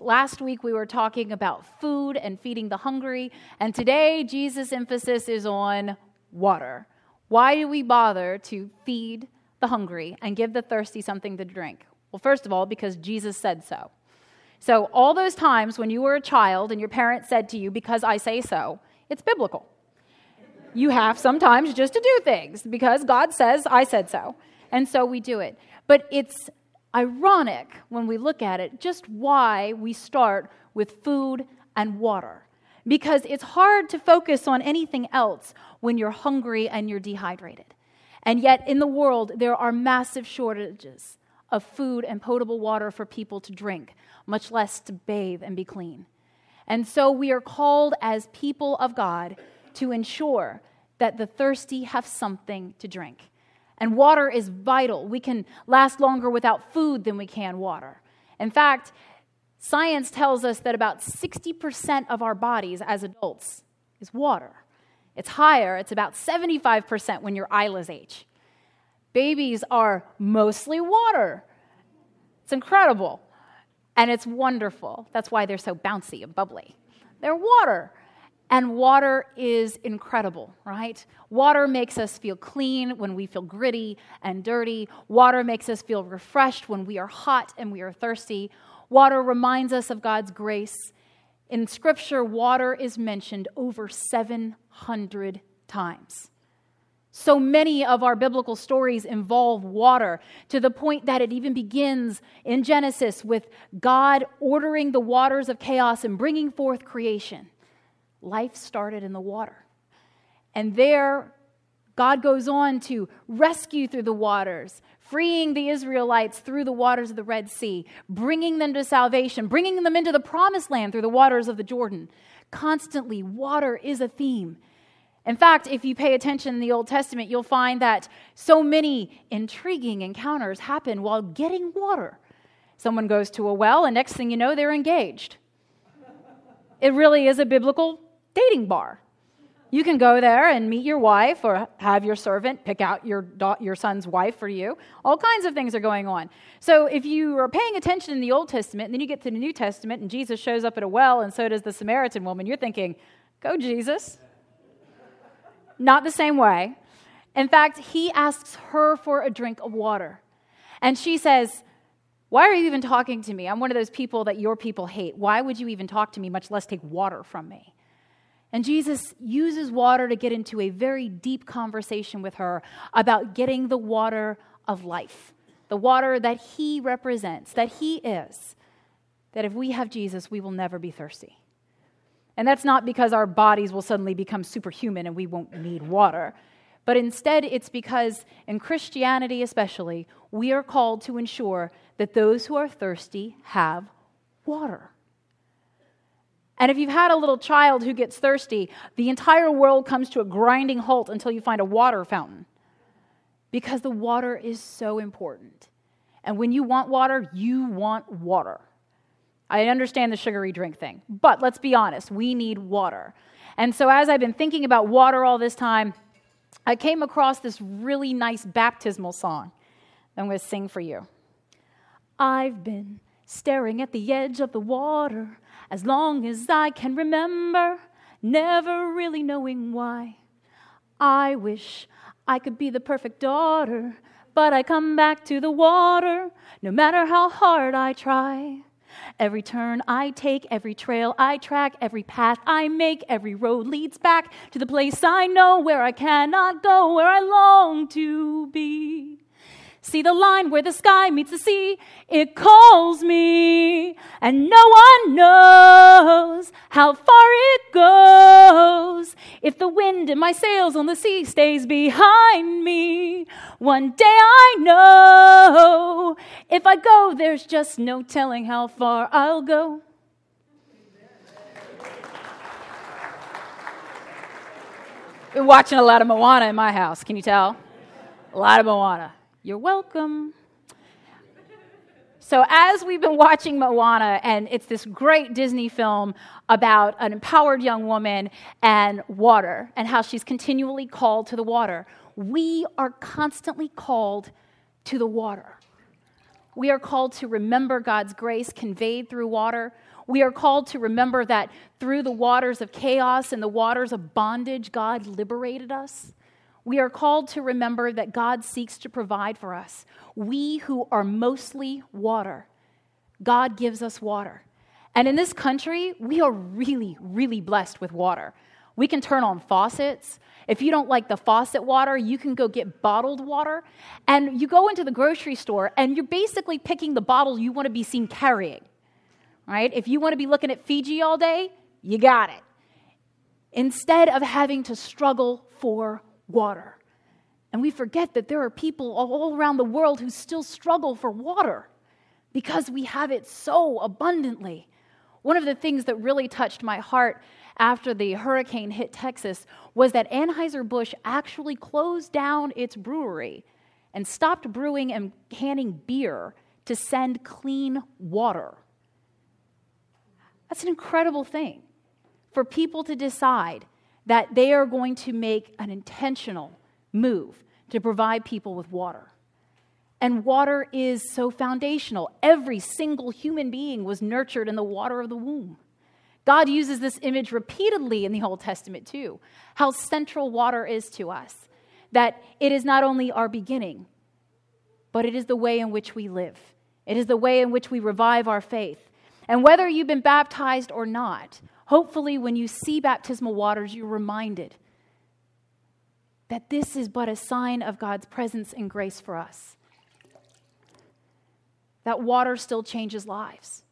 [0.00, 5.28] Last week we were talking about food and feeding the hungry, and today Jesus' emphasis
[5.28, 5.96] is on
[6.30, 6.86] water.
[7.26, 9.26] Why do we bother to feed
[9.60, 11.86] the hungry and give the thirsty something to drink?
[12.12, 13.90] Well, first of all, because Jesus said so.
[14.60, 17.72] So, all those times when you were a child and your parents said to you,
[17.72, 18.78] Because I say so,
[19.10, 19.66] it's biblical.
[20.72, 24.36] You have sometimes just to do things because God says, I said so.
[24.70, 25.58] And so we do it.
[25.86, 26.48] But it's
[26.94, 32.46] ironic when we look at it just why we start with food and water.
[32.86, 37.66] Because it's hard to focus on anything else when you're hungry and you're dehydrated.
[38.22, 41.18] And yet, in the world, there are massive shortages
[41.50, 43.94] of food and potable water for people to drink,
[44.26, 46.06] much less to bathe and be clean.
[46.66, 49.36] And so, we are called as people of God
[49.74, 50.62] to ensure
[50.98, 53.30] that the thirsty have something to drink.
[53.78, 55.06] And water is vital.
[55.08, 58.00] We can last longer without food than we can water.
[58.38, 58.92] In fact,
[59.58, 63.64] science tells us that about 60% of our bodies as adults
[64.00, 64.52] is water.
[65.16, 67.48] It's higher, it's about 75% when you're
[67.88, 68.26] age.
[69.12, 71.44] Babies are mostly water.
[72.42, 73.20] It's incredible.
[73.96, 75.08] And it's wonderful.
[75.12, 76.74] That's why they're so bouncy and bubbly.
[77.20, 77.92] They're water.
[78.54, 81.04] And water is incredible, right?
[81.28, 84.88] Water makes us feel clean when we feel gritty and dirty.
[85.08, 88.52] Water makes us feel refreshed when we are hot and we are thirsty.
[88.90, 90.92] Water reminds us of God's grace.
[91.50, 96.30] In Scripture, water is mentioned over 700 times.
[97.10, 100.20] So many of our biblical stories involve water
[100.50, 103.48] to the point that it even begins in Genesis with
[103.80, 107.50] God ordering the waters of chaos and bringing forth creation
[108.24, 109.64] life started in the water.
[110.54, 111.34] And there,
[111.96, 117.16] God goes on to rescue through the waters, freeing the Israelites through the waters of
[117.16, 121.08] the Red Sea, bringing them to salvation, bringing them into the promised land through the
[121.08, 122.08] waters of the Jordan.
[122.50, 124.56] Constantly, water is a theme.
[125.26, 129.22] In fact, if you pay attention in the Old Testament, you'll find that so many
[129.30, 132.18] intriguing encounters happen while getting water.
[132.76, 135.38] Someone goes to a well, and next thing you know, they're engaged.
[136.80, 138.00] It really is a biblical
[138.34, 139.00] dating bar.
[139.74, 143.22] You can go there and meet your wife or have your servant pick out your,
[143.22, 144.78] da- your son's wife for you.
[145.04, 146.30] All kinds of things are going on.
[146.60, 149.32] So if you are paying attention in the Old Testament and then you get to
[149.32, 152.24] the New Testament and Jesus shows up at a well and so does the Samaritan
[152.24, 152.94] woman, you're thinking,
[153.40, 154.18] go, Jesus.
[155.76, 156.76] Not the same way.
[157.34, 160.20] In fact, he asks her for a drink of water.
[160.80, 161.64] And she says,
[162.28, 163.48] Why are you even talking to me?
[163.48, 165.16] I'm one of those people that your people hate.
[165.16, 167.73] Why would you even talk to me, much less take water from me?
[168.54, 173.66] And Jesus uses water to get into a very deep conversation with her about getting
[173.66, 174.38] the water
[174.68, 175.34] of life,
[175.66, 178.54] the water that he represents, that he is.
[179.32, 181.40] That if we have Jesus, we will never be thirsty.
[182.36, 186.32] And that's not because our bodies will suddenly become superhuman and we won't need water.
[186.84, 192.54] But instead, it's because in Christianity, especially, we are called to ensure that those who
[192.54, 193.86] are thirsty have
[194.46, 194.92] water.
[196.58, 200.20] And if you've had a little child who gets thirsty, the entire world comes to
[200.20, 202.46] a grinding halt until you find a water fountain.
[203.50, 205.68] Because the water is so important.
[206.22, 208.60] And when you want water, you want water.
[209.50, 213.14] I understand the sugary drink thing, but let's be honest, we need water.
[213.56, 215.92] And so, as I've been thinking about water all this time,
[216.66, 219.52] I came across this really nice baptismal song
[220.16, 221.06] I'm going to sing for you.
[222.18, 225.38] I've been staring at the edge of the water
[225.70, 227.78] as long as I can remember,
[228.22, 230.16] never really knowing why.
[231.00, 231.88] I wish
[232.26, 233.96] I could be the perfect daughter,
[234.34, 236.30] but I come back to the water
[236.62, 238.62] no matter how hard I try.
[239.18, 243.98] Every turn I take, every trail I track, every path I make, every road leads
[243.98, 249.23] back to the place I know where I cannot go, where I long to be.
[249.84, 251.78] See the line where the sky meets the sea.
[252.08, 259.14] It calls me, and no one knows how far it goes.
[259.42, 263.26] If the wind in my sails on the sea stays behind me,
[263.58, 266.16] one day I know.
[266.48, 269.82] If I go, there's just no telling how far I'll go.
[275.34, 277.54] Been watching a lot of Moana in my house, can you tell?
[278.32, 279.12] A lot of Moana.
[279.46, 280.32] You're welcome.
[282.18, 286.14] So, as we've been watching Moana, and it's this great Disney film
[286.48, 288.30] about an empowered young woman
[288.62, 291.86] and water, and how she's continually called to the water,
[292.16, 294.30] we are constantly called
[294.84, 295.58] to the water.
[296.56, 299.74] We are called to remember God's grace conveyed through water.
[300.06, 301.50] We are called to remember that
[301.80, 306.14] through the waters of chaos and the waters of bondage, God liberated us.
[306.64, 309.84] We are called to remember that God seeks to provide for us.
[310.14, 312.46] We who are mostly water,
[313.22, 314.42] God gives us water.
[314.94, 318.32] And in this country, we are really, really blessed with water.
[318.76, 320.18] We can turn on faucets.
[320.48, 323.62] If you don't like the faucet water, you can go get bottled water.
[324.06, 327.66] And you go into the grocery store and you're basically picking the bottle you want
[327.66, 328.64] to be seen carrying.
[329.46, 329.72] Right?
[329.74, 331.50] If you want to be looking at Fiji all day,
[331.82, 332.40] you got it.
[333.52, 336.78] Instead of having to struggle for water.
[337.52, 341.10] And we forget that there are people all around the world who still struggle for
[341.10, 341.68] water
[342.32, 344.66] because we have it so abundantly.
[345.22, 347.22] One of the things that really touched my heart
[347.58, 353.44] after the hurricane hit Texas was that Anheuser-Busch actually closed down its brewery
[353.94, 356.34] and stopped brewing and canning beer
[356.64, 358.54] to send clean water.
[360.48, 361.62] That's an incredible thing
[362.32, 363.66] for people to decide
[364.06, 366.58] that they are going to make an intentional
[366.92, 369.10] move to provide people with water.
[370.00, 372.10] And water is so foundational.
[372.22, 375.56] Every single human being was nurtured in the water of the womb.
[376.24, 379.20] God uses this image repeatedly in the Old Testament too,
[379.54, 381.34] how central water is to us.
[381.92, 383.86] That it is not only our beginning,
[384.92, 386.38] but it is the way in which we live.
[386.86, 388.90] It is the way in which we revive our faith.
[389.28, 394.54] And whether you've been baptized or not, hopefully when you see baptismal waters, you're reminded
[396.28, 399.56] that this is but a sign of God's presence and grace for us.
[401.84, 403.62] That water still changes lives.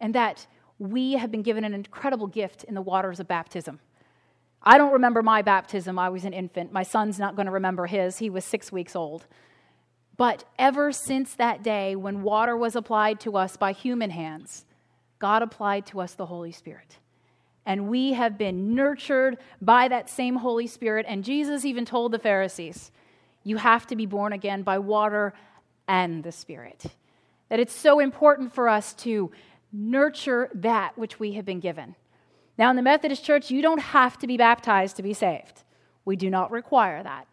[0.00, 0.46] And that
[0.78, 3.80] we have been given an incredible gift in the waters of baptism.
[4.62, 5.98] I don't remember my baptism.
[5.98, 6.72] I was an infant.
[6.72, 8.18] My son's not going to remember his.
[8.18, 9.26] He was six weeks old.
[10.16, 14.64] But ever since that day when water was applied to us by human hands,
[15.18, 16.98] God applied to us the Holy Spirit.
[17.66, 21.04] And we have been nurtured by that same Holy Spirit.
[21.08, 22.90] And Jesus even told the Pharisees,
[23.44, 25.34] You have to be born again by water
[25.86, 26.86] and the Spirit.
[27.48, 29.30] That it's so important for us to
[29.72, 31.94] nurture that which we have been given.
[32.56, 35.62] Now, in the Methodist Church, you don't have to be baptized to be saved.
[36.04, 37.26] We do not require that.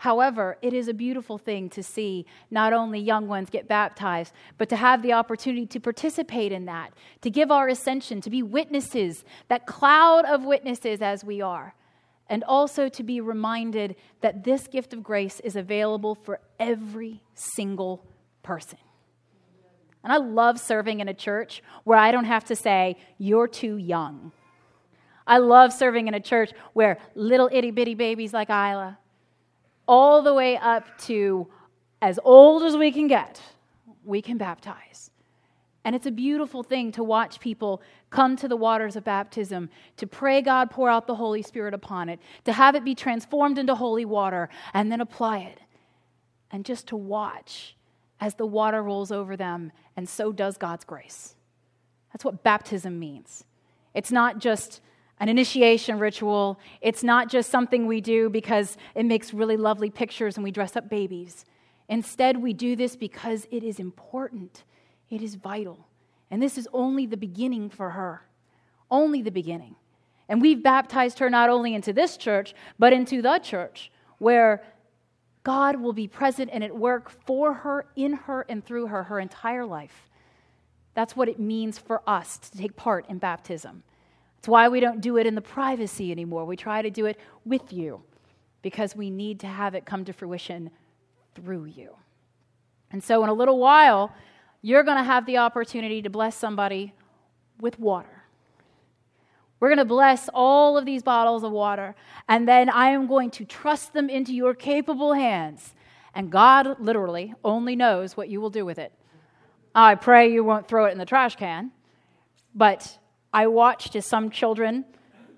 [0.00, 4.70] However, it is a beautiful thing to see not only young ones get baptized, but
[4.70, 9.26] to have the opportunity to participate in that, to give our ascension, to be witnesses,
[9.48, 11.74] that cloud of witnesses as we are,
[12.30, 18.02] and also to be reminded that this gift of grace is available for every single
[18.42, 18.78] person.
[20.02, 23.76] And I love serving in a church where I don't have to say, you're too
[23.76, 24.32] young.
[25.26, 28.96] I love serving in a church where little itty bitty babies like Isla,
[29.90, 31.48] all the way up to
[32.00, 33.42] as old as we can get,
[34.04, 35.10] we can baptize.
[35.84, 40.06] And it's a beautiful thing to watch people come to the waters of baptism, to
[40.06, 43.74] pray God pour out the Holy Spirit upon it, to have it be transformed into
[43.74, 45.58] holy water, and then apply it.
[46.52, 47.74] And just to watch
[48.20, 51.34] as the water rolls over them, and so does God's grace.
[52.12, 53.42] That's what baptism means.
[53.92, 54.80] It's not just
[55.20, 60.36] an initiation ritual, it's not just something we do because it makes really lovely pictures
[60.36, 61.44] and we dress up babies.
[61.88, 64.64] Instead, we do this because it is important,
[65.10, 65.86] it is vital.
[66.30, 68.22] And this is only the beginning for her.
[68.90, 69.76] Only the beginning.
[70.28, 74.62] And we've baptized her not only into this church, but into the church, where
[75.42, 79.18] God will be present and at work for her, in her, and through her, her
[79.18, 80.08] entire life.
[80.94, 83.82] That's what it means for us to take part in baptism.
[84.40, 86.46] It's why we don't do it in the privacy anymore.
[86.46, 88.00] We try to do it with you
[88.62, 90.70] because we need to have it come to fruition
[91.34, 91.90] through you.
[92.90, 94.14] And so, in a little while,
[94.62, 96.94] you're going to have the opportunity to bless somebody
[97.60, 98.24] with water.
[99.60, 101.94] We're going to bless all of these bottles of water,
[102.26, 105.74] and then I am going to trust them into your capable hands.
[106.14, 108.94] And God literally only knows what you will do with it.
[109.74, 111.72] I pray you won't throw it in the trash can,
[112.54, 112.98] but
[113.32, 114.84] I watched as some children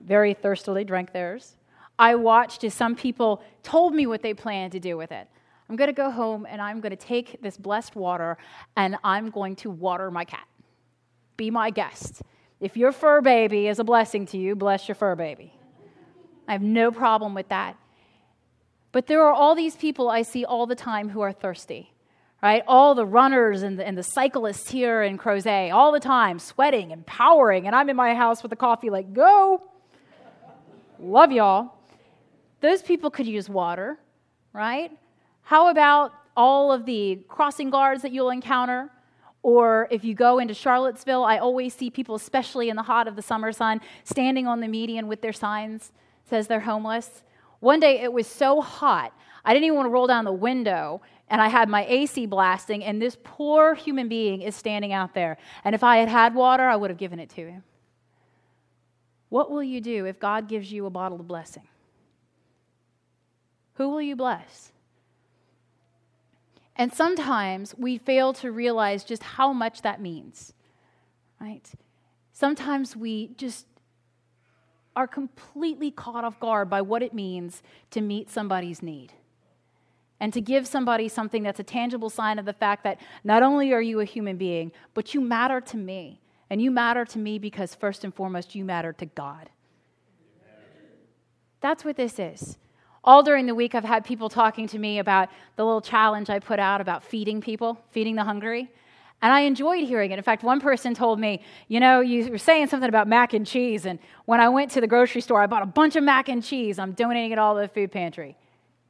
[0.01, 1.57] very thirstily drank theirs.
[1.99, 5.29] I watched as some people told me what they planned to do with it.
[5.69, 8.37] I'm going to go home and I'm going to take this blessed water
[8.77, 10.47] and I'm going to water my cat.
[11.37, 12.23] Be my guest.
[12.61, 15.55] If your fur baby is a blessing to you, bless your fur baby.
[16.47, 17.77] I have no problem with that.
[18.93, 21.93] But there are all these people I see all the time who are thirsty,
[22.43, 22.63] right?
[22.67, 26.93] All the runners and the, and the cyclists here in Crozet, all the time, sweating
[26.93, 27.67] and powering.
[27.67, 29.63] And I'm in my house with the coffee, like, go.
[30.99, 31.75] Love y'all.
[32.61, 33.99] Those people could use water,
[34.53, 34.91] right?
[35.43, 38.91] How about all of the crossing guards that you'll encounter?
[39.43, 43.17] Or if you go into Charlottesville, I always see people, especially in the hot of
[43.17, 45.93] the summer sun, standing on the median with their signs
[46.33, 47.23] says they're homeless.
[47.63, 51.01] One day it was so hot, I didn't even want to roll down the window,
[51.29, 55.39] and I had my AC blasting, and this poor human being is standing out there.
[55.63, 57.63] And if I had had water, I would have given it to him.
[59.29, 61.63] What will you do if God gives you a bottle of blessing?
[63.75, 64.73] Who will you bless?
[66.75, 70.53] And sometimes we fail to realize just how much that means,
[71.41, 71.71] right?
[72.33, 73.67] Sometimes we just
[74.95, 79.13] are completely caught off guard by what it means to meet somebody's need
[80.23, 83.73] and to give somebody something that's a tangible sign of the fact that not only
[83.73, 86.21] are you a human being, but you matter to me.
[86.49, 89.51] And you matter to me because, first and foremost, you matter to God.
[91.61, 92.57] That's what this is.
[93.03, 96.39] All during the week, I've had people talking to me about the little challenge I
[96.39, 98.71] put out about feeding people, feeding the hungry.
[99.23, 100.19] And I enjoyed hearing it.
[100.19, 103.47] In fact, one person told me, you know, you were saying something about mac and
[103.47, 103.87] cheese.
[103.87, 106.43] And when I went to the grocery store, I bought a bunch of mac and
[106.43, 106.81] cheese.
[106.81, 108.37] I'm donating it all to the food pantry.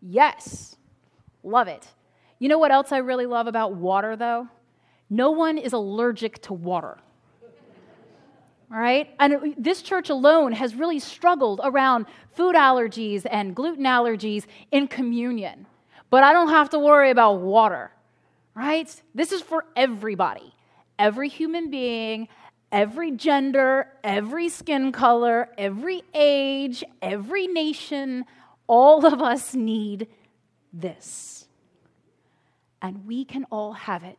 [0.01, 0.75] Yes,
[1.45, 1.87] love it.
[2.39, 4.49] You know what else I really love about water, though?
[5.11, 6.99] No one is allergic to water.
[8.73, 9.11] All right?
[9.21, 15.67] And this church alone has really struggled around food allergies and gluten allergies in communion.
[16.09, 17.93] But I don't have to worry about water
[18.55, 19.03] right?
[19.15, 20.55] This is for everybody,
[20.99, 22.29] every human being,
[22.71, 28.25] every gender, every skin color, every age, every nation.
[28.67, 30.09] All of us need
[30.73, 31.47] this.
[32.81, 34.19] And we can all have it